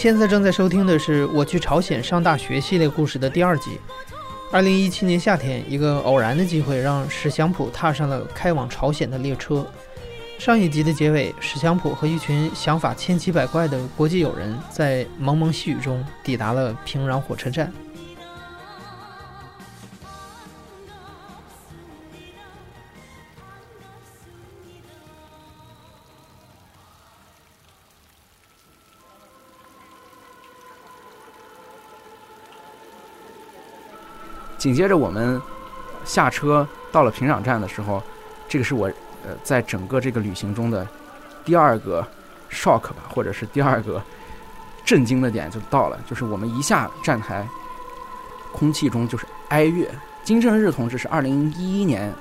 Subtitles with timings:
[0.00, 3.72] 现在正在收听的是《我去朝鲜上大学》系列故事的第二集。
[4.50, 9.66] 二零一七年夏天，一个偶然的机会让史祥普踏上了开往朝鲜的列车。
[10.38, 17.70] 上一集的结尾，史祥普和一群想法千奇百怪的国际友人，在蒙蒙细雨中抵达了平壤火车站。
[34.60, 35.40] 紧接着我们
[36.04, 38.02] 下车到了平壤站的时候，
[38.46, 38.88] 这个是我
[39.24, 40.86] 呃在整个这个旅行中的
[41.46, 42.06] 第二个
[42.50, 44.02] shock 吧，或者是第二个
[44.84, 47.48] 震惊的点就到了，就是我们一下站台，
[48.52, 49.88] 空气中就是哀乐。
[50.24, 52.12] 金正日同志是二零一一年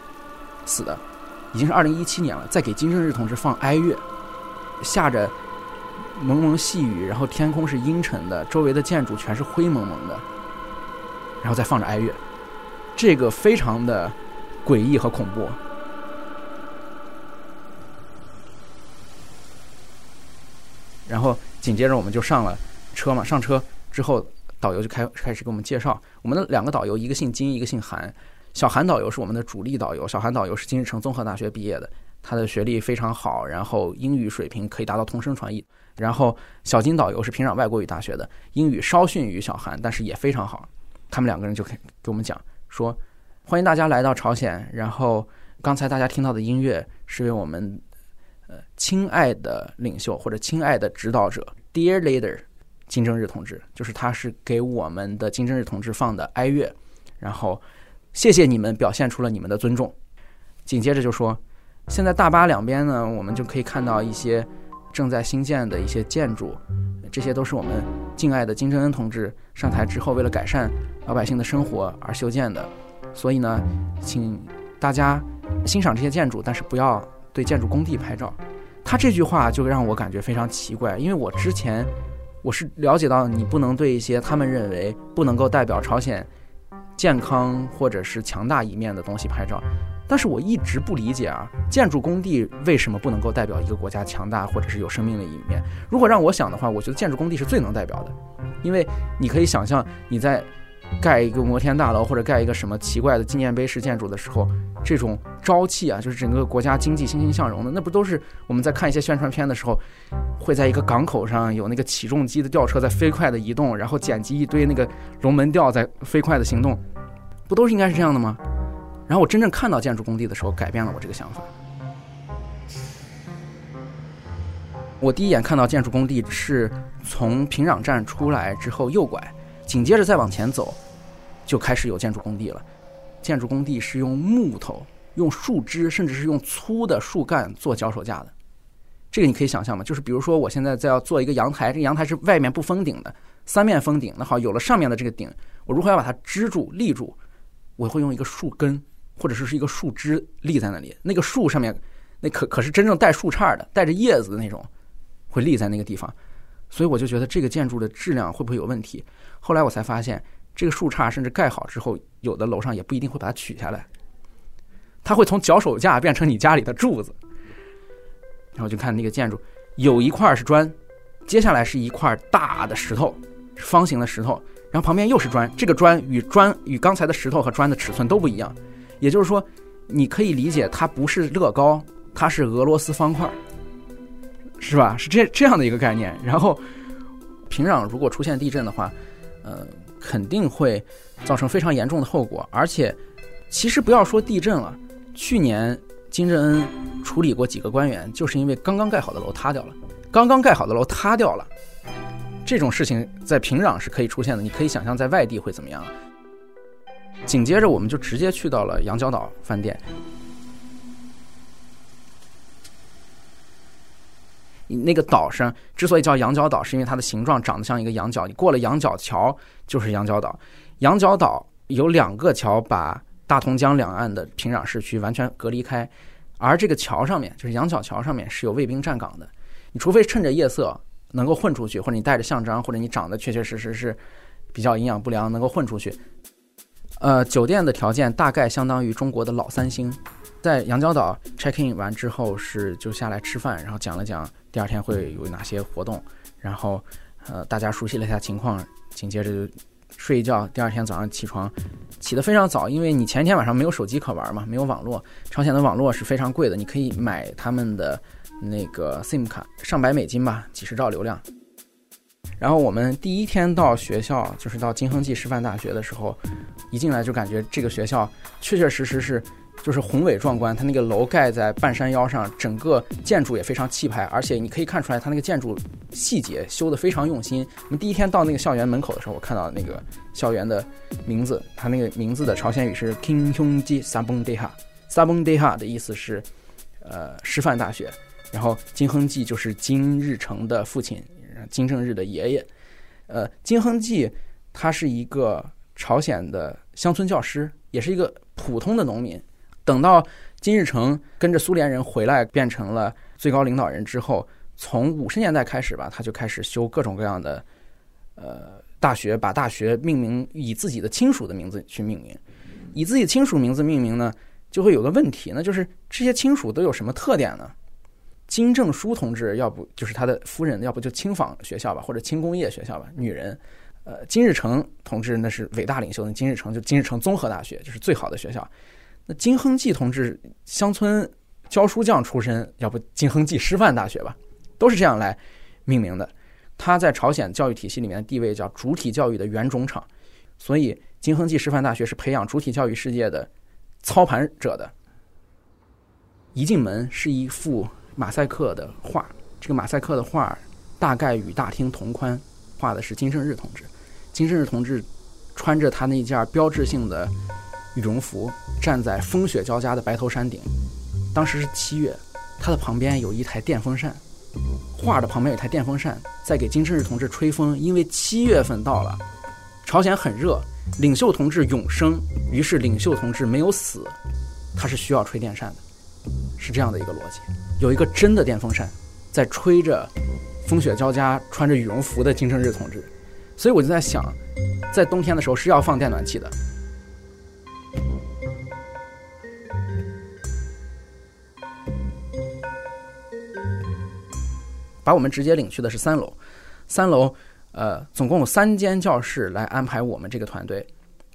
[0.66, 0.98] 死的，
[1.52, 3.94] 已经是二零一七年了，再给金正日同志放哀乐，
[4.82, 5.30] 下着
[6.22, 10.18] 蒙蒙细雨，然后天空是阴沉的，周围的建筑全是灰蒙蒙的，
[11.42, 12.10] 然后再放着哀乐。
[13.00, 14.12] 这个非常的
[14.66, 15.48] 诡异和恐怖，
[21.08, 22.58] 然后紧接着我们就上了
[22.94, 23.24] 车嘛。
[23.24, 24.28] 上车之后，
[24.60, 25.98] 导游就开开始给我们介绍。
[26.22, 28.14] 我们的两个导游，一个姓金，一个姓韩。
[28.54, 30.06] 小韩导游是我们的主力导游。
[30.06, 31.90] 小韩导游是金日成综合大学毕业的，
[32.22, 35.66] 他的学历非常好，然后英语水平可以达到同声传译。
[35.96, 40.68] 然后小金导游是平壤外国语大学的，英语稍逊于小韩，但是也非常好。
[41.10, 41.72] 他们两个人就给
[42.04, 42.38] 给我们讲。
[42.70, 42.98] 说，
[43.44, 44.70] 欢迎大家来到朝鲜。
[44.72, 45.28] 然后
[45.62, 47.82] 刚才大家听到的音乐是为我们
[48.48, 52.40] 呃亲爱的领袖或者亲爱的指导者，Dear Leader
[52.88, 56.74] 金正日同志，就是他是给我们的金正日同志放的哀乐。
[57.18, 57.62] 然后
[58.14, 59.94] 谢谢你们表现出了你们的尊重。
[60.64, 61.38] 紧接着就说，
[61.88, 64.48] 现在大巴两边呢，我们就可以看到一些
[65.00, 66.54] 正在新建的一些建筑。
[67.10, 67.72] 这些都是我们
[68.18, 70.70] 敬爱的金正恩同志上台之后，为了改善
[71.06, 72.62] 老百姓的生活而修建的。
[73.14, 73.62] 所以呢，
[74.02, 74.38] 请
[74.78, 75.24] 大家
[75.66, 77.02] 欣赏这些建筑，但是不要
[77.32, 78.34] 对建筑工地拍照。
[78.84, 81.86] 他这句话就让我感觉非常奇怪，因为我之前
[82.42, 86.28] 我是了解到，你不能对一些他们认为不能够代表朝鲜
[86.98, 89.64] 健康或者是强大一面的东西拍照。
[90.10, 95.62] 但是我一直不理解啊，建筑工地为什么不能够代表一个国家强大或者是有生命的一面？
[95.88, 98.12] 如果让我想的话，我觉得建筑工地是最能代表的，
[98.64, 98.86] 因为
[99.20, 100.44] 你可以想象你在
[101.00, 104.48] 盖一个摩天大楼或者盖一个什么奇怪的纪念碑式建筑的时候，
[104.84, 109.80] 这种朝气啊，就是整个国家经济欣欣向荣的，那不都是我们在看一些宣传片的时候，
[110.40, 114.90] 会在一个港口上有那个起重机的吊车在飞快的移动，然后剪辑一堆那个
[115.22, 116.76] 龙门吊在飞快的行动，
[117.48, 118.36] 不都是应该是这样的吗？
[119.10, 121.42] 然后我真正看到建筑工地的时候，改变了我这个想法。
[125.00, 126.72] 我第一眼看到建筑工地是
[127.04, 129.20] 从平壤站出来之后右拐，
[129.66, 130.76] 紧接着再往前走，
[131.44, 132.64] 就开始有建筑工地了。
[133.20, 138.28] 建筑工地是用木头、用树枝，甚至是用粗的树干做脚手架的。
[139.10, 139.84] 这个你可以想象吗？
[139.84, 143.16] 就是比如说我现在在要做一个阳台，这个阳台是外面不封顶的，
[143.48, 144.14] 三面封顶。
[144.20, 145.28] 那好，有了上面的这个顶，
[145.66, 147.18] 我如何要把它支住、立住？
[147.76, 148.80] 我会用一个树根。
[149.20, 151.76] 或者是是一个树枝立在那里，那个树上面，
[152.22, 154.66] 那可可是真正带树杈的，带着叶子的那种，
[155.28, 156.12] 会立在那个地方，
[156.70, 159.04] 所以我就觉得这个建筑的质量会不会有问题？
[159.40, 160.24] 后来我才发现，
[160.56, 163.86] 这个树杈甚至盖好之后，有的楼上也不一定会把它取下来，
[165.04, 167.14] 它会从脚手架变成你家里的柱子。
[168.56, 169.40] 然后就看那个建筑，
[169.78, 170.70] 有一块是砖，
[171.26, 173.16] 接下来是一块大的石头，
[173.56, 178.54] 方形的石头，然后旁边又是砖，这个砖与砖与刚才的石头和砖的尺寸都不一样。
[179.00, 179.44] 也就是说，
[179.88, 181.82] 你可以理解它不是乐高，
[182.14, 183.30] 它是俄罗斯方块，
[184.60, 184.96] 是吧？
[184.98, 186.16] 是这这样的一个概念。
[186.24, 186.60] 然后，
[187.48, 188.92] 平壤如果出现地震的话，
[189.44, 189.66] 呃，
[190.00, 190.84] 肯定会
[191.26, 192.48] 造成非常严重的后果。
[192.52, 192.96] 而且，
[193.50, 194.76] 其实不要说地震了，
[195.16, 195.80] 去年
[196.10, 196.64] 金正恩
[197.04, 199.74] 处理过几个官员，就是因为刚刚盖好的楼塌掉了，
[200.12, 201.48] 刚刚盖好的楼塌掉了，
[202.46, 204.44] 这种事情在平壤是可以出现的。
[204.44, 205.84] 你可以想象在外地会怎么样。
[207.26, 209.80] 紧接着，我们就直接去到了羊角岛饭店。
[214.68, 218.28] 那个岛上之所以叫羊角岛，是因为它的形状长得像一个羊角。
[218.28, 219.36] 你过了羊角桥
[219.66, 220.40] 就是羊角岛。
[220.80, 225.90] 羊角岛有两个桥把大同江两岸的平壤市区完全隔离开，
[226.38, 229.28] 而这个桥上面就是羊角桥上面是有卫兵站岗的。
[229.72, 230.80] 你除非趁着夜色
[231.12, 233.96] 能够混出去，或者你带着项章，或者你长得确确实实是
[234.54, 235.92] 比较营养不良，能够混出去。
[237.00, 239.94] 呃，酒店的条件大概相当于中国的老三星。
[240.42, 246.02] 在羊角岛 check in 完之后是就下来吃饭，然后讲了讲第二天会有哪些活动，
[246.38, 246.82] 然后
[247.28, 249.54] 呃大家熟悉了一下情况，紧接着就
[249.98, 250.48] 睡一觉。
[250.54, 251.52] 第二天早上起床
[252.00, 255.04] 起得非常早，因为你前一天晚上没有手机可玩嘛，没有网络。
[255.30, 258.02] 朝鲜的网络是非常贵的，你可以买他们的
[258.42, 261.22] 那个 SIM 卡，上百美金吧，几十兆流量。
[262.38, 266.18] 然后我们第一天到学校，就是到金亨济师范大学的时候，
[266.72, 268.10] 一进来就感觉这个学校
[268.42, 269.24] 确确实实是。
[269.62, 275.54] 就是宏伟壮观，它那个楼盖在半山腰上，整个建筑也非常气派，而且你可以看出来它那个建筑
[275.92, 277.46] 细节修得非常用心。
[277.66, 280.64] 我们第一天到那个校园门口的时候，我看到那个校园的
[281.06, 286.24] 名字，它那个名字的朝鲜语是 King Hyungji Sabongdae，Sabongdae 的意思是
[286.82, 287.92] 呃师范大学，
[288.32, 291.04] 然后金亨济就是金日成的父亲，
[291.50, 292.48] 金正日的爷爷。
[293.08, 294.10] 呃，金亨济
[294.54, 295.44] 他是一个
[295.76, 299.22] 朝鲜的乡村教师，也是一个普通的农民。
[299.66, 300.06] 等到
[300.40, 307.44] 金日成跟着苏联人回来，变成了最高领导人之后，从五十年代开始吧，他就开始修各种各样的
[308.16, 312.18] 呃大学，把大学命名以自己的亲属的名字去命名，
[312.74, 314.12] 以自己亲属名字命名呢，
[314.50, 317.52] 就会有个问题，那就是这些亲属都有什么特点呢？
[318.30, 323.38] 金正书同志，要不就是他的夫人，要不就轻纺学校吧，或者轻工业学校吧，女人。
[323.86, 328.48] 呃，金日成同志那是伟大领袖，那金日成就金日成综合大学，就是最好的学校。
[329.08, 331.10] 那金亨济同志乡村
[331.48, 334.16] 教书匠出身，要不金亨济师范大学吧，
[334.60, 335.18] 都是这样来
[335.66, 336.08] 命名的。
[336.56, 339.84] 他在朝鲜教育体系里面的地位叫主体教育的原种场，
[340.38, 343.28] 所以金亨济师范大学是培养主体教育世界的
[343.82, 344.70] 操盘者的。
[346.34, 347.68] 一进门是一副
[348.00, 349.06] 马赛克的画，
[349.42, 350.38] 这个马赛克的画
[350.80, 352.18] 大概与大厅同宽，
[352.58, 353.66] 画的是金正日同志。
[354.14, 354.82] 金正日同志
[355.36, 357.06] 穿着他那件标志性的。
[357.76, 360.42] 羽绒服站在风雪交加的白头山顶，
[361.14, 361.96] 当时是七月，
[362.40, 363.96] 他的旁边有一台电风扇，
[364.76, 368.98] 画的旁边有一台电风扇在给金正日同志吹风，因为七月份到了，
[369.66, 370.42] 朝鲜很热，
[370.80, 372.02] 领袖同志永生，
[372.32, 373.86] 于是领袖同志没有死，
[374.58, 375.62] 他是需要吹电扇的，
[376.38, 377.20] 是这样的一个逻辑，
[377.60, 378.70] 有一个真的电风扇
[379.12, 379.88] 在吹着
[380.48, 382.84] 风雪交加穿着羽绒服的金正日同志，
[383.38, 384.04] 所以我就在想，
[384.74, 386.30] 在冬天的时候是要放电暖气的。
[394.82, 396.12] 把我们直接领去的是三楼，
[396.68, 397.14] 三楼，
[397.52, 400.66] 呃，总共有三间教室来安排我们这个团队。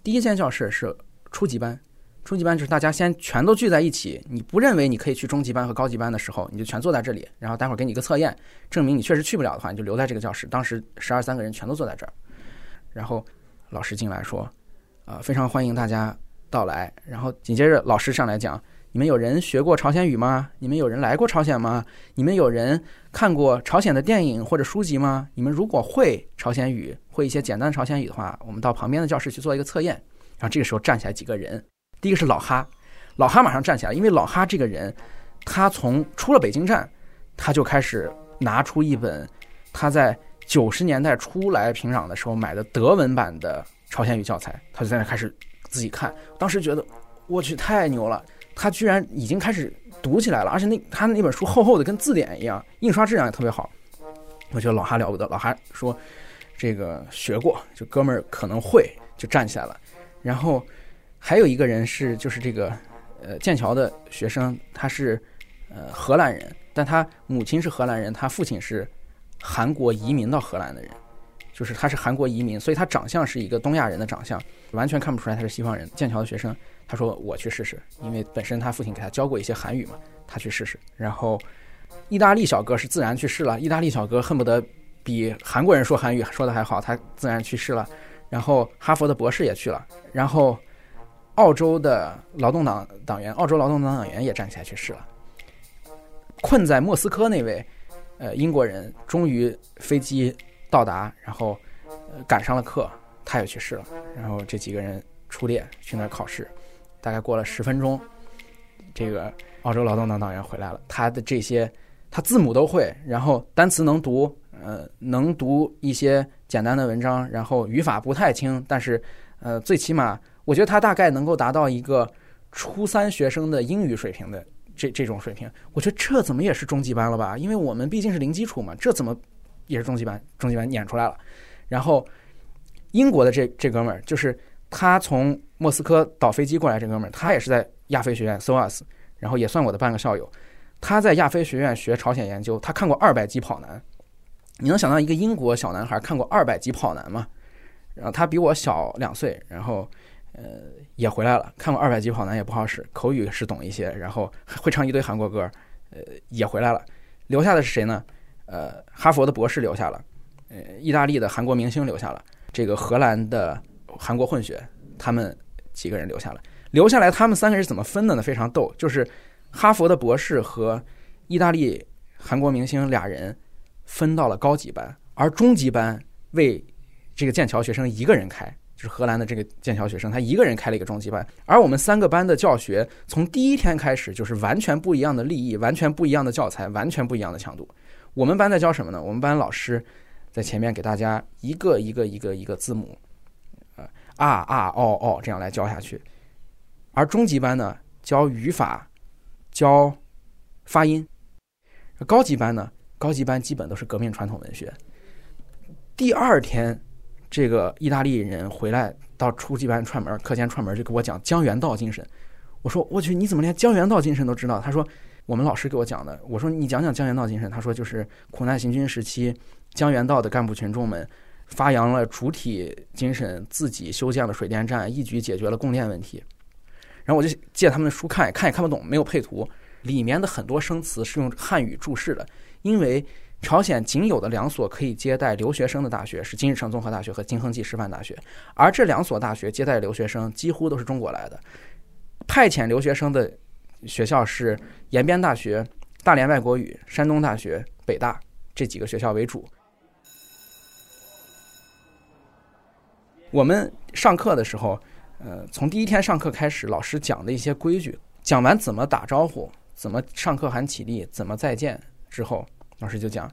[0.04, 0.94] 第一间教室是
[1.32, 1.76] 初级班，
[2.24, 4.20] 初级班就是大家先全都聚在一起。
[4.28, 7.28] 你不认为你可以去中级班和高级班的时候，你就全坐在这里。
[7.38, 8.36] 然后待会儿给你一个测验，
[8.70, 10.46] 证明你确实去不了的话，你就留在这个教室。
[10.46, 12.12] 当时十二三个人全都坐在这儿，
[12.92, 13.24] 然后
[13.70, 14.48] 老师进来说
[15.04, 16.16] ：“啊，非常欢迎大家
[16.48, 18.60] 到来。”然后紧接着老师上来讲。
[18.96, 20.48] 你们有人学过朝鲜语吗？
[20.60, 21.84] 你们有人来过朝鲜吗？
[22.14, 22.80] 你们有人
[23.10, 25.28] 看过朝鲜的电影或者书籍吗？
[25.34, 29.94] 你们如果会朝鲜语，会一些简单的朝鲜语的话，我们到旁边的教室去做一个测验。
[30.38, 31.60] 然后这个时候站起来几个人，
[32.04, 32.68] 第一个是老哈，
[33.16, 34.94] 老哈马上站起来，因为老哈这个人，
[35.46, 36.86] 他从出了北京站，
[37.34, 39.26] 他就开始拿出一本
[39.72, 46.14] 他在九十年代初来平壤的时候买的德文版的朝鲜语教材，他就在那开始自己看。
[46.38, 46.84] 当时觉得，
[47.26, 48.22] 我去，太牛了。
[48.54, 53.70] 他居然已经开始读起来了，而且那他那本书厚厚的，跟字典一样，印刷质量也特别好。
[54.50, 55.26] 我觉得老哈了不得。
[55.28, 55.96] 老哈说
[56.58, 59.74] ：“这个学过，就哥们儿可能会，就站起来了。”
[60.20, 60.62] 然后
[61.26, 62.70] 还有一个人是，就是这个
[63.22, 65.18] 呃剑桥的学生，他是
[65.70, 68.86] 呃荷兰人，但他母亲是荷兰人，他父亲是
[69.40, 70.90] 韩国移民到荷兰的人，
[71.50, 74.38] 就是他是韩国移民，所以他长相是一个东亚人的长相，
[74.72, 75.90] 完全看不出来他是西方人。
[75.96, 76.54] 剑桥的学生。
[76.86, 79.94] 他说：“我去试试，因为本身他父亲给他教过一些韩语嘛，
[80.26, 80.78] 他去试试。
[80.98, 81.40] 然后，
[82.10, 83.58] 意大利小哥是自然去试了。
[83.58, 84.62] 意大利小哥恨不得
[85.02, 87.88] 比韩国人说韩语说的还好，他自然去试了。
[88.28, 89.82] 然后，哈佛的博士也去了。
[90.12, 90.58] 然后，
[91.36, 95.06] 澳洲的劳动党党员，澳洲劳动党党员也站起来去试了。
[96.42, 97.64] 困在莫斯科那位，
[98.18, 100.34] 呃，英国人终于飞机
[100.70, 101.58] 到达，然后
[102.26, 102.90] 赶上了课，
[103.24, 103.84] 他也去试了。
[104.14, 106.48] 然后这几个人出列去那儿考试。”
[107.00, 108.00] 大概过了十分钟，
[108.94, 110.80] 这个澳洲劳动党党员回来了。
[110.88, 111.70] 他的这些，
[112.10, 119.02] 他字母都会，然后单词能读，呃，能读一些简单的文章，然后语法不太清，但是
[119.40, 122.10] 呃，最起码我觉得他大概能够达到一个
[122.52, 124.44] 初三学生的英语水平的
[124.76, 125.50] 这这种水平。
[125.72, 127.36] 我觉得这怎么也是中级班了吧？
[127.38, 129.16] 因为我们毕竟是零基础嘛，这怎么
[129.66, 130.22] 也是中级班？
[130.38, 131.16] 中级班撵出来了。
[131.68, 132.06] 然后
[132.92, 134.38] 英国的这这哥们儿，就是
[134.70, 138.80] 他从莫斯科倒飞机过来，这哥们儿他也是在亚非学院 SOAS，
[139.18, 140.30] 然后也算我的半个校友。
[140.80, 143.80] 他在亚非学院学朝鲜研究，他看过二百级跑男。
[144.58, 147.26] 你能想到一个英国小男孩看过二百级跑男吗？
[147.94, 149.88] 然后他比我小两岁，然后
[150.34, 150.42] 呃
[150.96, 155.50] 也回来了，看过二百级跑男也不好使，口语是懂一些，然后会唱一堆韩国歌，
[155.90, 155.98] 呃
[156.28, 156.84] 也回来了。
[157.28, 158.04] 留下的是谁呢？
[158.46, 160.04] 呃，哈佛的博士留下了，
[160.50, 162.22] 呃，意大利的韩国明星留下了，
[162.52, 164.62] 这个荷兰的韩国混血，
[164.98, 165.36] 他们
[165.72, 166.40] 几个人留下了。
[166.72, 168.22] 留下来他们三个人是怎么分的呢？
[168.22, 169.08] 非常逗，就是。
[169.56, 170.84] 哈佛的博士和
[171.28, 171.86] 意大利、
[172.16, 173.38] 韩国明星俩人
[173.84, 175.96] 分到了高级班，而中级班
[176.32, 176.66] 为
[177.14, 178.52] 这个剑桥学生一个人开，
[178.84, 181.26] 是荷兰的这个剑桥学生，他一个人开了一个中级班。
[181.46, 187.68] 而我们三个班的教学从第一天开始就是完全不一样的利益，完全不一样的教材，完全不一样的强度。
[188.12, 189.02] 我们班在教什么呢？
[189.02, 189.84] 我们班老师
[190.30, 192.96] 在前面给大家一个一个一个一个字母，
[194.16, 196.00] 啊啊哦哦这样来教下去，
[196.92, 198.86] 而中级班呢教语法。
[199.54, 199.96] 教
[200.64, 201.06] 发音，
[202.08, 202.72] 高级班呢？
[202.98, 204.74] 高级班基本都是革命传统文学。
[205.96, 206.76] 第二天，
[207.34, 212.06] 这个意大利人回来到初级班串门，课间串门就给我讲江原道精神。
[212.62, 214.60] 我说我去，你怎么连江原道精神都知道？
[214.60, 214.86] 他说
[215.26, 216.16] 我们老师给我讲的。
[216.28, 217.50] 我说你讲讲江原道精神。
[217.50, 219.34] 他说就是苦难行军时期，
[219.72, 221.04] 江原道的干部群众们
[221.48, 226.22] 发扬了主体精神，自己修建了水电站，一举解决了供电问题。
[227.02, 229.44] 然后我就借他们的书看，看也看不懂，没有配图。
[229.82, 232.24] 里面的很多生词是用汉语注释的，
[232.62, 233.04] 因为
[233.44, 238.18] 朝鲜仅有的两所可以接待留学生的大学是金日成综合大学和金亨济师范大学，
[238.54, 241.38] 而这两所大学接待留学生几乎都是中国来的。
[242.26, 243.30] 派遣留学生的
[243.86, 244.58] 学校是
[244.90, 245.64] 延边大学、
[246.02, 248.18] 大连外国语、山东大学、北大
[248.54, 249.46] 这几个学校为主。
[253.30, 254.80] 我们上课的时候。
[255.18, 262.46] 呃，从第一天上课开始，老师讲的一些规矩，讲完怎么打招呼，怎么上课喊起立，怎么再见之后，
[262.84, 263.26] 老师就讲，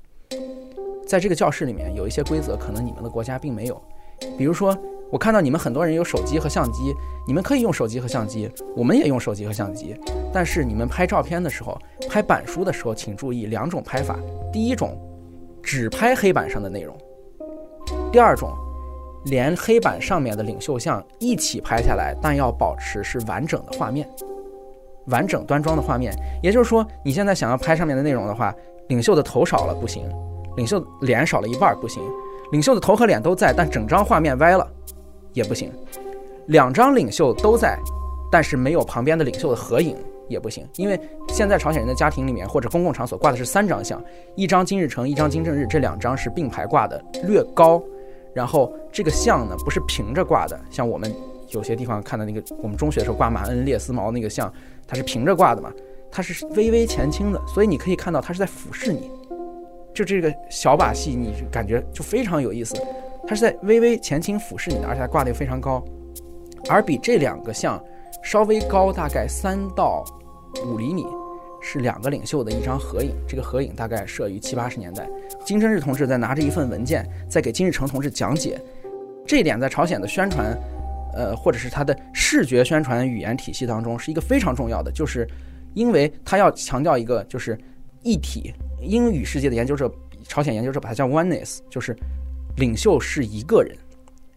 [1.05, 3.81] 在这个教室里面有一些规则，可能你们的国家并没有。
[4.37, 4.73] 比如说，
[5.11, 6.95] 我看到你们很多人有手机和相机，
[7.27, 9.93] 你们可以用手机和相机，我们也用手机和相机，
[10.31, 11.77] 但是你们拍照片的时候，
[12.09, 14.17] 拍板书的时候，请注意两种拍法：
[14.53, 14.97] 第一种，
[15.61, 16.95] 只拍黑板上的内容；
[18.09, 18.49] 第二种。
[19.25, 24.09] 连黑板上面的领袖像一起拍下来，但要保持是完整的画面，
[25.09, 26.11] 完整端庄的画面。
[26.41, 28.51] 也就是说，你现在想要拍上面的内容的话，
[28.91, 30.03] 领袖的头少了不行，
[30.57, 32.03] 领袖脸少了一半不行，
[32.51, 34.69] 领袖的头和脸都在，但整张画面歪了
[35.31, 35.71] 也不行。
[36.47, 37.79] 两张领袖都在，
[38.29, 39.95] 但是没有旁边的领袖的合影
[40.27, 44.03] 也不行，因为现在朝鲜人的家庭里面或者公共场所挂的是三张相，
[44.35, 47.81] 一张金日成，一张金正日，这两张是并排挂的，略高。
[48.33, 51.15] 然后这个像呢，不是平着挂的，像我们
[51.51, 54.51] 有些地方看的那个，我们中学时候挂马恩列斯毛那个像，
[54.85, 55.71] 它是平着挂的嘛，
[56.11, 59.09] 它是微微前倾的，所以你可以看到它是在俯视你，
[59.93, 62.75] 就这个小把戏，你感觉就非常有意思，
[63.27, 65.83] 它是在微微前倾俯视你的，而且它挂的又非常高，
[66.69, 67.81] 而比这两个像
[68.21, 70.03] 稍微高大概三到
[70.65, 71.05] 五厘米。
[71.63, 75.07] 是两个领袖的一张合影，这个合影大概摄于七八十年代。
[75.45, 78.59] 金正日同志在拿着一份文件，在给金日成同志讲解。
[79.27, 80.57] 这一点在朝鲜的宣传，
[81.13, 85.27] 呃，或者是他的视觉宣传语言体系当中，是一个非常重要的，就是
[85.73, 87.57] 因为他要强调一个就是
[88.03, 88.53] 一体。
[88.81, 89.91] 英语世界的研究者，
[90.23, 91.95] 朝鲜研究者把它叫 oneness，就是
[92.57, 93.77] 领袖是一个人，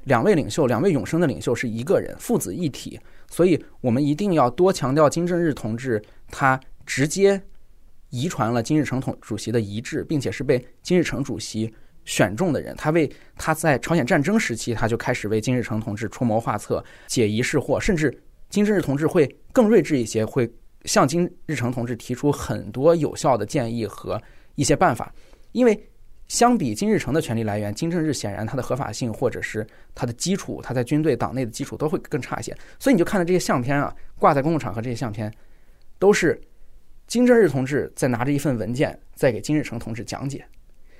[0.05, 3.01] 两位领袖，两位永生的领袖是一个人，父子一体。
[3.31, 6.61] 所以我们一定要多强调金正日同志他。
[6.87, 7.41] 直接
[8.11, 11.73] 遗传了金日成同主席的遗志，并且是被金日成主席
[12.05, 12.77] 选中的人。
[12.77, 18.15] 他为他在朝鲜战争时期，他就开始为金日成同志出谋划策、解疑释惑，甚至
[18.51, 20.47] 金正日同志会更睿智一些，会
[20.85, 24.21] 向金日成同志提出很多有效的建议和
[24.55, 25.13] 一些办法。
[25.53, 25.79] 因为
[26.29, 32.57] 相比金日成的权力来源，金正日显然他的合法性或者是他的基础，他在军队党内的基础都会更差一些。
[32.79, 35.33] 所以你就看到这些相片啊，挂在公共场合这些相片，
[35.99, 36.41] 都是。
[37.07, 40.43] 金正日同志在拿着一份文件，在给金日成同志讲解。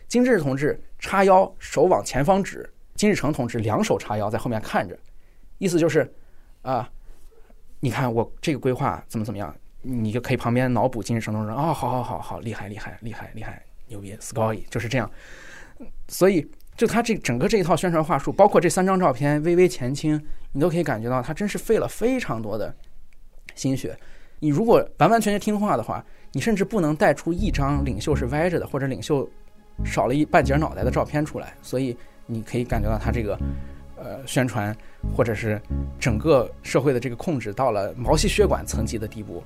[0.07, 2.61] 金正日同志叉腰，手往前方指；
[2.95, 4.95] 金日成同志两手叉腰，在后面看着，
[5.57, 6.07] 意思就是，
[6.61, 6.87] 啊，
[7.81, 9.57] 你看我这个规划怎么怎么样？
[9.85, 15.09] 你就可以旁边脑补金日成同志，哦，好好好好，厉害厉害厉害厉害，牛逼 s c o r y 就是这样。
[16.09, 16.45] 所以，
[16.77, 20.21] 就他这整个这一套宣传话术，包括这三张照片微微前倾，
[20.53, 22.75] 你都可以感觉到他真是费了非常多的
[23.55, 23.97] 心血。
[24.41, 29.29] 你如果完完全全听话的话，你甚至不能带出一张领袖是歪着的，或者领袖
[29.85, 31.55] 少了一半截脑袋的照片出来。
[31.63, 33.39] 所以，你可以感觉到他这个。
[33.97, 34.77] 呃，宣传
[35.17, 35.59] 或者是
[35.99, 39.43] 整个社会的这个控制到了毛细血管层级的地步。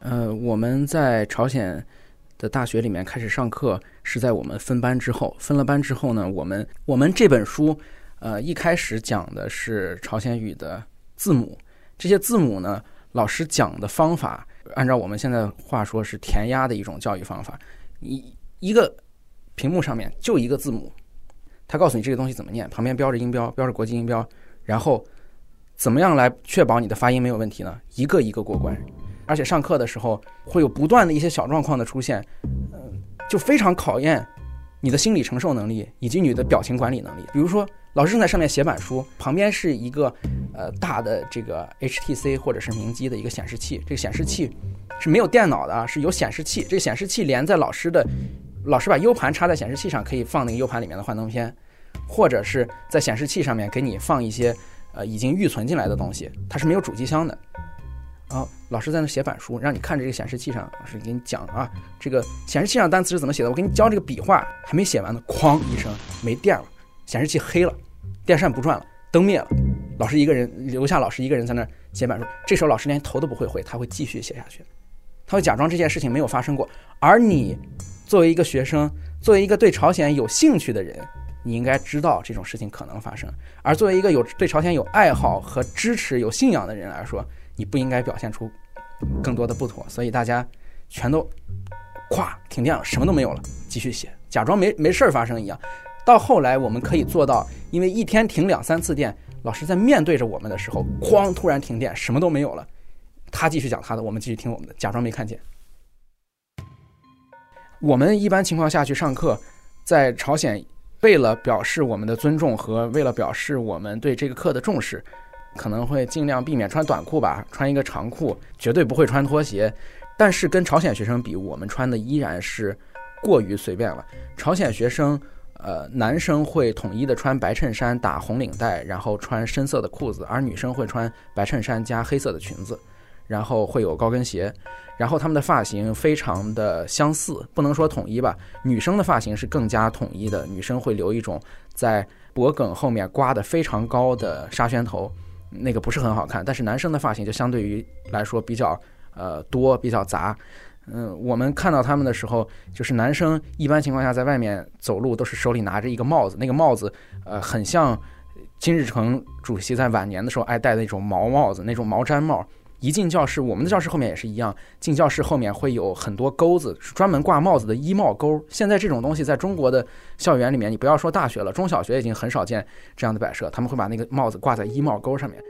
[0.00, 1.86] 呃，我们在朝鲜
[2.38, 5.36] 的大学里面开始上课，是在我们分班之后。
[5.38, 7.78] 分了班之后呢，我们我们这本书，
[8.18, 10.82] 呃，一开始讲的是朝鲜语的
[11.16, 11.58] 字母，
[11.98, 12.82] 这些字母呢。
[13.12, 14.46] 老师讲的方法，
[14.76, 17.58] 按照我们现在话说是填鸭的一种教育方法。
[17.98, 18.94] 一一个
[19.54, 20.92] 屏幕上面就一个字母，
[21.66, 24.26] 他告诉你这个东西怎么念，旁边标着音标，标着国际音标，
[24.62, 25.04] 然后
[25.76, 27.80] 怎么样来确保你的发音没有问题呢？
[27.94, 28.76] 一个一个过关，
[29.26, 32.24] 而且上课的时候会有不断的一些小状况的出现，
[32.72, 34.26] 嗯，就非常考验
[34.80, 37.22] 你的心理承受能力以及你的表情管理能力。
[37.32, 37.66] 比如说。
[37.94, 40.14] 老师正在上面写板书，旁边是一个
[40.54, 43.82] 呃大的这个 HTC 或者是明基的一个显示器。
[43.84, 44.56] 这个显示器
[45.00, 46.62] 是没有电脑的，是有显示器。
[46.62, 48.06] 这显示器连在老师的，
[48.64, 51.54] 老师把 U 盘插在显示器上，可以放那个 U 盘里面的幻灯片，
[52.06, 54.54] 或者是在显示器上面给你放一些
[54.92, 56.30] 呃已经预存进来的东西。
[56.48, 57.36] 它是没有主机箱的。
[58.28, 63.48] 然后老师在那写板书，让你看着这个显示器上，老师给你讲啊，这个显示器上单词是怎么写的。
[63.48, 66.64] 我给你教这个笔画，还没写完呢，哐一声没电了。
[67.06, 67.74] 显示器黑了，
[68.24, 69.48] 电扇不转了，灯灭了，
[69.98, 72.24] 老师一个人留下，老师一个人在那写板书。
[72.46, 74.64] 这时候老师连头都不会回，他会继续写下去，
[75.26, 76.68] 他会假装这件事情没有发生过。
[77.00, 77.58] 而你
[78.10, 78.90] 作为一个学生，
[79.20, 80.98] 作为一个对朝鲜有兴趣的人，
[81.44, 83.32] 你应该知道这种事情可能发生。
[83.62, 87.24] 而作为一个有对朝鲜有爱好和支持、有信仰的人来说，
[87.54, 88.50] 你不应该表现出
[89.22, 89.86] 更多的不妥。
[89.88, 90.44] 所以大家
[90.88, 91.20] 全都
[92.10, 95.56] 咵停电了，什么都没有了，继续写，假装没没事儿发生一样。
[96.04, 102.66] 到后来，我们可以做到，因为一天停两三次电，老师在面对着我们的时候，哐，突然停电，什么都没有了，
[103.30, 105.38] 他继续讲他的，我们继续听我们的，假装没看见。
[107.80, 109.38] 我们一般情况下去上课，
[109.84, 110.62] 在朝鲜，
[111.00, 115.02] 为了表示我们的尊重和为了表示我们对这个课的重视，
[115.56, 119.72] 可能会尽量避免穿短裤吧，穿一个长裤，绝对不会穿拖鞋。
[120.18, 122.76] 但是跟朝鲜学生比，我们穿的依然是
[123.22, 124.04] 过于随便了。
[124.36, 125.20] 朝鲜学生。
[125.62, 132.80] 呃，男生会统一的穿白衬衫打红领带，然后穿深色的裤子，而女生会穿白衬衫加黑色的裙子，
[133.30, 134.52] 然后会有高跟鞋，
[134.96, 138.36] 然后他们的发型非常的相似，不能说统一吧。
[138.64, 141.40] 女生的发型是更加统一的，女生会留一种
[141.72, 145.08] 在脖梗后面刮的非常高的沙宣头，
[145.48, 146.44] 那个不是很好看。
[146.44, 148.76] 但是男生的发型就相对于来说比较
[149.14, 150.36] 呃多，比较杂。
[150.92, 156.92] 嗯，我们看到他们的时候，就是男生一般情况下在外面走路都是手里拿着一个帽子，那个帽子，
[157.24, 157.96] 呃，很像
[158.58, 162.44] 金日成主席在晚年的时候爱戴的那种毛帽子，那种毛毡帽。
[162.80, 168.42] 一进教室，我们的教室后面也是一样，进教室后面会有很多钩子，是专门挂帽子的衣帽钩。
[168.48, 169.86] 现在这种东西在中国的
[170.18, 172.66] 校园里面，你不要说大学了，中小学已经很少见
[172.96, 175.40] 这样的摆设，他们会把那个帽子挂在衣帽钩上面。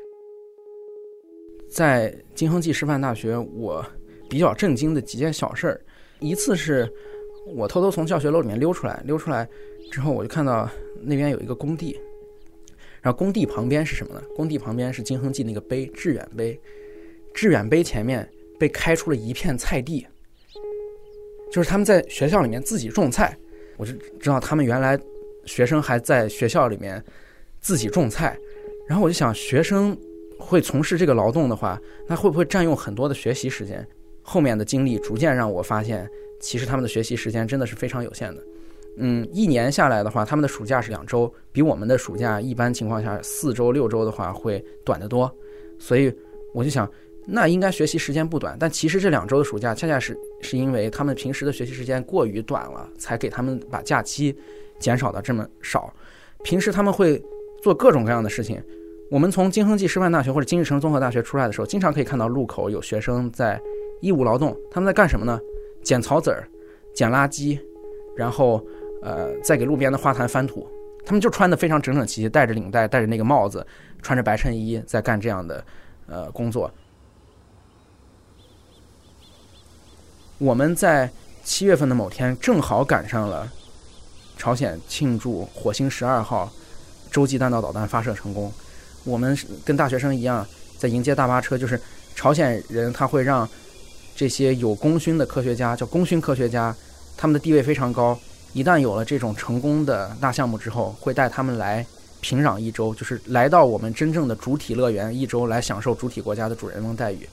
[1.71, 3.85] 在金亨济师范大学，我。
[4.29, 5.81] 比较震惊的几件小事儿，
[6.21, 6.89] 一次是
[7.57, 9.45] 我偷偷从教学楼里面溜出来，溜出来
[9.91, 10.71] 之后我就看到
[11.03, 11.99] 那边有一个工地，
[13.03, 14.23] 然后工地旁边是什么呢？
[14.37, 16.57] 工地旁边是金亨记那个碑致远碑，
[17.35, 20.07] 致远碑前面被开出了一片菜地，
[21.51, 23.37] 就是他们在学校里面自己种菜，
[23.77, 24.99] 我就知道他们原来
[25.45, 27.03] 学生还在学校里面
[27.61, 28.39] 自己种菜，
[28.89, 29.97] 然后我就想学生
[30.39, 33.87] 会从事这个劳动的话，那会不会占用很多的学习时间？
[34.23, 36.09] 后面的经历逐渐让我发现，
[36.41, 38.43] 其实他们的学习时间真的是非常有限的。
[38.99, 45.33] 嗯，一年下来的话，他们的暑假是两周，比我们的暑假一般情况下四周六周的话会短得多。
[45.79, 46.15] 所以
[46.53, 46.89] 我就想，
[47.27, 48.57] 那应该学习时间不短。
[48.59, 54.37] 但其实这两周的暑假，恰恰是是因为他们平时的学习时间过于短了，才给他们把假期
[54.79, 55.93] 减少的这么少。
[56.43, 57.23] 平时他们会
[57.63, 58.63] 做各种各样的事情。
[59.11, 63.61] 我们从金亨记师范大学或者金日成综合大学出来的时候，经常可以看到路口有学生在。
[64.03, 65.39] 义务劳动，他们在干什么呢？
[65.83, 66.49] 捡草籽儿，
[66.95, 67.61] 捡垃圾，
[68.17, 68.67] 然后
[69.03, 70.67] 呃，再给路边的花坛翻土。
[71.05, 73.67] 他们就穿的非常整整齐齐，戴着领带，戴着那个帽子，
[74.01, 75.63] 穿着白衬衣，在干这样的
[76.07, 76.73] 呃工作。
[80.41, 81.11] 我们在
[81.45, 83.47] 七月份的某天，正好赶上了
[84.39, 86.51] 朝鲜庆祝火星十二号
[87.11, 88.51] 洲际弹道导弹发射成功。
[89.05, 90.47] 我们跟大学生一样，
[90.79, 91.79] 在迎接大巴车，就是
[92.15, 93.47] 朝鲜人他会让
[94.17, 96.75] 这些有功勋的科学家，叫功勋科学家，
[97.19, 98.19] 他们的地位非常高。
[98.55, 101.85] 一旦有了这种成功的大项目之后，会带他们来
[102.23, 107.29] 平壤一周，就是来到我们真正的主体乐园一周，来享受主体国家的主人翁待遇。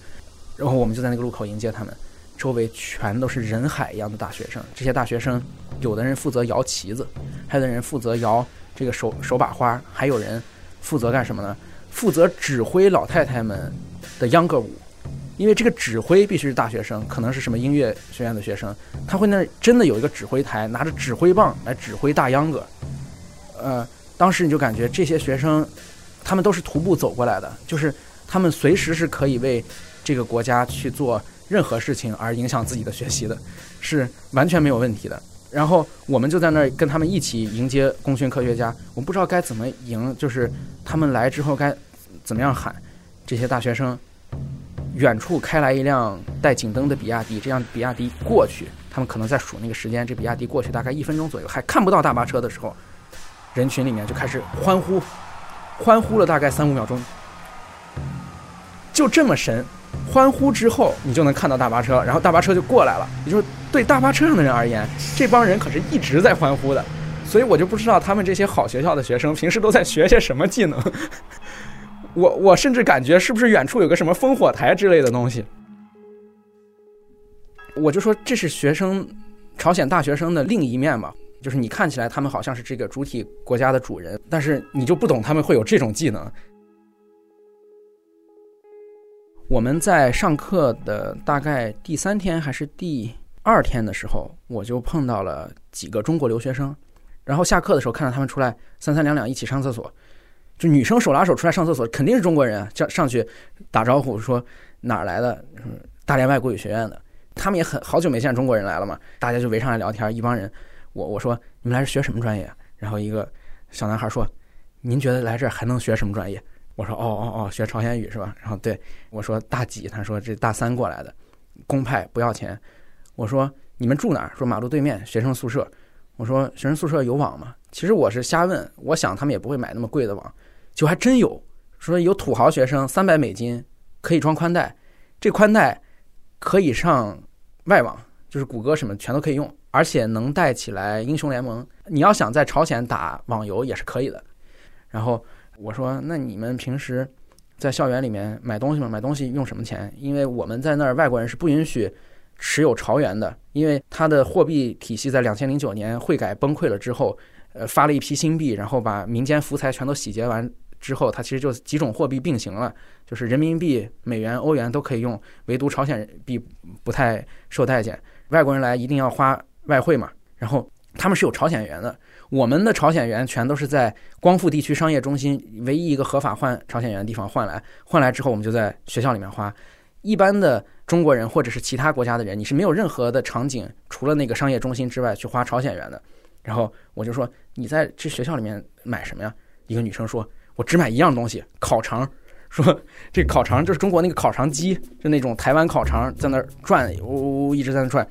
[0.58, 1.96] 然后我们就在那个路口迎接他们，
[2.38, 4.64] 周围全都是人海一样的大学生。
[4.76, 5.42] 这些大学生，
[5.82, 7.06] 有的人负责摇旗子，
[7.48, 8.46] 还有的人负责摇
[8.76, 10.42] 这个手手把花，还有人
[10.82, 11.58] 负责干什么呢？
[11.90, 13.74] 负责指挥老太太们
[14.20, 14.72] 的秧歌舞。
[15.38, 18.76] 因为这个指挥必须是大学生，可能是什么音乐学院的学生，
[19.08, 22.66] 他会那真的有一个指挥台，拿着指挥棒来指挥大秧歌。
[23.60, 25.64] 呃，当时你就感觉这些学生，
[26.24, 27.94] 他们都是徒步走过来的，就是
[28.28, 29.64] 他们随时是可以为
[30.04, 33.38] 这个国家去做任何事情而影响自己的学习的，
[33.80, 35.22] 是完全没有问题的。
[35.50, 40.52] 然后我们就在那儿跟他们一起迎接功勋科学家，我们不知道该怎么迎，就是
[40.84, 41.74] 他们来之后该
[42.24, 42.76] 怎么样喊
[43.26, 43.98] 这些大学生。
[44.96, 50.06] 远处开来一辆带警灯的比亚迪，这样比亚迪过去，他们可能在数那个时间。
[50.06, 52.76] 这比亚迪过去大概一分钟左右，还看不到大巴车的时候，
[53.54, 55.00] 人群里面就开始欢呼，
[55.78, 57.00] 欢呼了大概三五秒钟，
[58.92, 59.64] 就这么神。
[60.12, 63.08] 欢呼之后，你就能看到大巴车，然后大巴车就过来了。
[63.26, 66.84] 也就是对大巴车上的人而言，这帮人可是一直在欢呼的。
[67.26, 70.82] 所以我就不知道他们这些好学校的学生平时都在学些什么技能。
[72.16, 75.46] 我我甚至感觉是不是远处有个什么烽火台之类的东西？
[77.76, 79.08] 我就说这是学生，
[79.58, 86.26] 朝鲜大学生的另一面嘛，就是你看起来他们好像是这个主体国家的主人，但是你就不懂他们会有这种技能。
[89.50, 96.76] 我们在上课的大概第三天还是第二天的时候，我就碰到了几个中国留学生，
[97.24, 99.90] 然后下课的时候看到他们出来三三两两一起上厕所。
[100.58, 103.26] 就女生手拉手出来上厕所，肯定是中国人，叫上去
[103.72, 104.44] 打招呼说
[104.82, 105.46] 哪儿来的，
[106.06, 107.02] 大连外国语学院的。
[107.34, 110.14] 他们也很好久没见中国人来了嘛，大家就围上来聊天。
[110.14, 110.52] 一帮人，
[110.92, 112.52] 我我说你们来是学什么专业？
[112.76, 113.32] 然后一个
[113.72, 114.28] 小男孩说，
[114.82, 116.44] 您觉得来这儿还能学什么专业？
[116.78, 118.36] 我说哦哦哦，学朝鲜语是吧？
[118.40, 119.88] 然后对我说大几？
[119.88, 121.12] 他说这大三过来的，
[121.66, 122.58] 公派不要钱。
[123.16, 124.32] 我说你们住哪儿？
[124.38, 125.70] 说马路对面学生宿舍。
[126.18, 127.56] 我说学生宿舍有网吗？
[127.72, 130.34] 其实我是瞎问，我想他们也不会买那么贵的网。
[130.76, 131.44] 就还真有，
[131.80, 133.64] 说有土豪学生三百美金
[134.02, 134.76] 可以装宽带，
[135.20, 135.82] 这宽带
[136.38, 137.20] 可以上
[137.64, 141.68] 外网，就是谷歌什么全都可以用，而且能带起来英雄联盟。
[141.88, 144.24] 你要想在朝鲜打网游也是可以的。
[144.90, 145.24] 然后
[145.60, 147.08] 我说，那你们平时
[147.58, 148.88] 在校园里面买东西吗？
[148.88, 149.92] 买东西用什么钱？
[149.98, 151.92] 因为我们在那儿外国人是不允许
[152.38, 157.18] 持有朝元的，因为它的货币体系在两千零九年汇改崩溃了之后，
[157.54, 160.50] 呃，发了一批新币，然后把民间福财全都洗劫完。
[160.80, 162.72] 之后，它其实就几种货币并行了，
[163.04, 166.40] 就是人民币、美元、欧元都可以用，唯独朝鲜币
[166.84, 168.00] 不太受待见。
[168.30, 179.54] 外国人来一定要花外汇嘛，然后他们是有朝鲜元的，我们的朝鲜元全都是在光复地区商业中心唯一一个合法换朝鲜元的地方换来，换来之后我们就在学校里面花。
[180.02, 186.02] 一般的中国人或者是其他国家的人，你是没有任何的场景，除了那个商业中心之外去花朝鲜元的。
[186.44, 189.34] 然后我就说，你在这学校里面买什么呀？
[189.68, 190.28] 一个女生说。
[190.56, 192.10] 我只买一样东西，烤肠。
[192.50, 192.82] 说
[193.14, 198.08] 这烤肠就是中国那个烤肠机，就那种台湾烤肠在那儿转，呜呜一直在那转。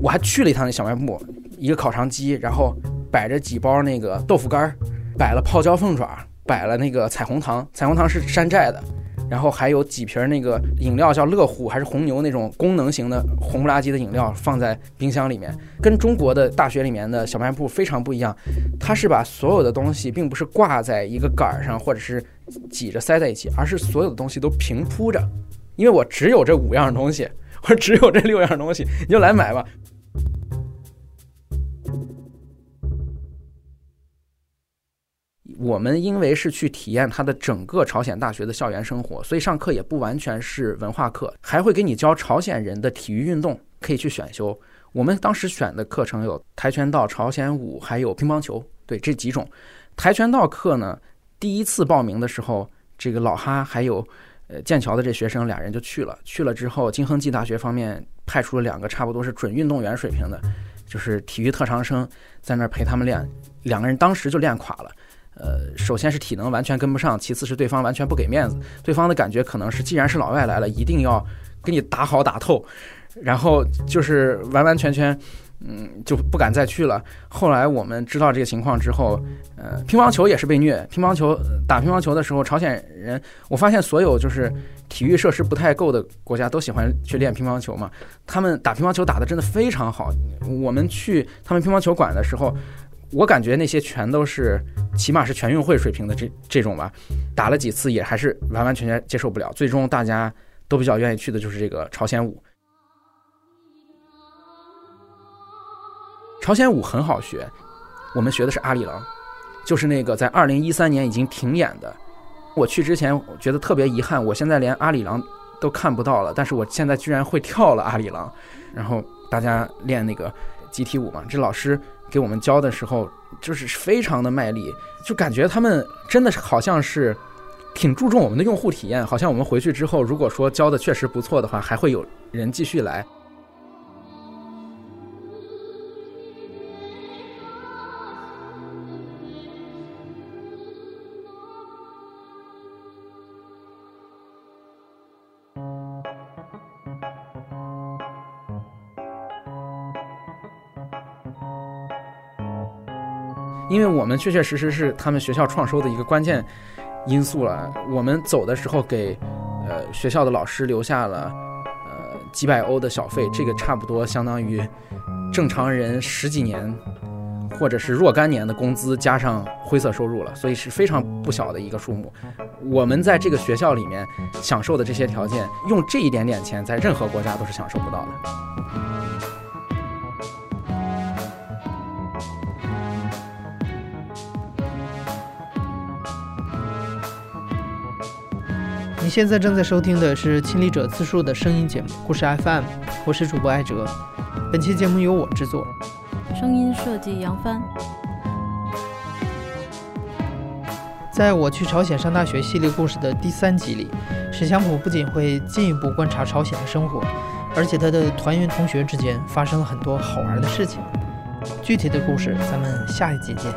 [0.00, 1.20] 我还去了一趟那小卖部，
[1.58, 2.74] 一个烤肠机，然后
[3.10, 4.74] 摆着几包那个豆腐干，
[5.18, 8.82] 摆了泡椒凤爪，摆了那个彩虹糖，彩虹糖是山寨的。
[9.30, 18.36] 然后还有几瓶那个饮料，叫乐虎还是红牛那种功能型的红不拉几的饮料，放在冰箱里面，跟中国的大学里面的小卖部非常不一样。
[18.78, 22.22] 它是把所有的东西并不是挂在一个杆儿上，或者是
[22.70, 25.18] 挤着塞在一起，而是所有的东西都平铺着。
[25.76, 27.26] 因为我只有这五样东西，
[27.62, 29.64] 或者只有这六样东西，你就来买吧。
[35.58, 44.58] 我们因为是去体验它的整个朝鲜大学的校园生活，所以上课也不完全是文化课，还会给你教朝鲜人的体育运动，可以去选修。
[44.90, 49.48] 我们当时选的课程有跆拳道、朝鲜舞，还有乒乓球，对这几种。
[49.94, 51.00] 跆拳道课呢，
[51.38, 54.04] 第一次报名的时候，这个老哈还有
[54.52, 56.18] 呃剑桥的这学生俩人就去了。
[56.24, 60.40] 去了之后，金亨济大学方面派出了两个差不多是准运动员水平的，
[60.86, 62.06] 就是体育特长生，
[62.42, 63.26] 在那儿陪他们练。
[63.62, 64.90] 两个人当时就练垮了。
[65.34, 68.56] 呃，首先是体能完全跟不上，其次是对方完全不给面子。
[68.82, 71.24] 对方的感觉可能是，既然是老外来了，一定要
[71.64, 72.62] 给你打好打透，
[73.14, 75.18] 然后就是完完全全
[75.66, 77.02] 嗯，就不敢再去了。
[77.28, 79.20] 后来我们知道这个情况之后，
[79.56, 80.86] 呃，乒乓球也是被虐。
[80.90, 84.52] 乒乓球打乒乓球的时候，朝鲜人，我发现所有就是
[84.88, 87.90] 体育设施不太够的国家都喜欢去练乒乓球嘛。
[88.26, 90.10] 他们打乒乓球打得真的非常好。
[90.60, 92.52] 我们去他们乒乓球馆的时候，
[93.12, 94.60] 我感觉那些全都是
[94.96, 96.92] 起码是全运会水平的这这种吧。
[97.34, 99.52] 打了几次也还是完完全全接受不了。
[99.54, 100.32] 最终大家
[100.66, 102.42] 都比较愿意去的就是这个朝鲜舞。
[106.42, 107.48] 朝鲜舞很好学，
[108.16, 109.00] 我们学的是阿里郎，
[109.64, 111.94] 就是那个在二零一三年已经停演的。
[112.56, 115.22] 我去之前觉得特别遗憾，我现在连阿里郎
[115.60, 116.32] 都看不到了。
[116.34, 118.30] 但是我现在居然会跳了阿里郎，
[118.74, 119.00] 然后
[119.30, 120.34] 大家练那个
[120.72, 123.08] 集体舞嘛，这老师给我们教的时候
[123.40, 124.74] 就是非常的卖力，
[125.06, 127.16] 就感觉他们真的是好像是
[127.72, 133.06] 挺注重我们的用户体验，好像我们回去之后如果说教的确实不错的话，还会有人继续来。
[154.02, 156.44] 我们确确实实是他们学校创收的一个关键
[157.06, 157.72] 因素了。
[157.88, 159.16] 我们走的时候给
[159.68, 161.32] 呃学校的老师留下了
[161.86, 164.60] 呃几百欧的小费，这个差不多相当于
[165.32, 166.76] 正常人十几年
[167.60, 172.12] 或者是若干年的工资加上灰色收入了，所以是非常不小的一个数目。
[172.64, 174.04] 我们在这个学校里面
[174.42, 178.51] 享受的这些条件，用这一点点钱，在任何国家都是享受不到的。
[189.12, 192.62] 现在正在收听的是亲历者自述的声音节目《故事 FM》，
[193.04, 193.86] 我是主播艾哲。
[194.50, 195.66] 本期节目由我制作，
[196.34, 197.60] 声音设计杨帆。
[201.12, 203.90] 在我去朝鲜上大学系列故事的第三集里，
[204.32, 207.04] 史祥普不仅会进一步观察朝鲜的生活，
[207.54, 210.80] 而且他的团员同学之间发生了很多好玩的事情。
[211.60, 213.52] 具体的故事，咱们下一集见。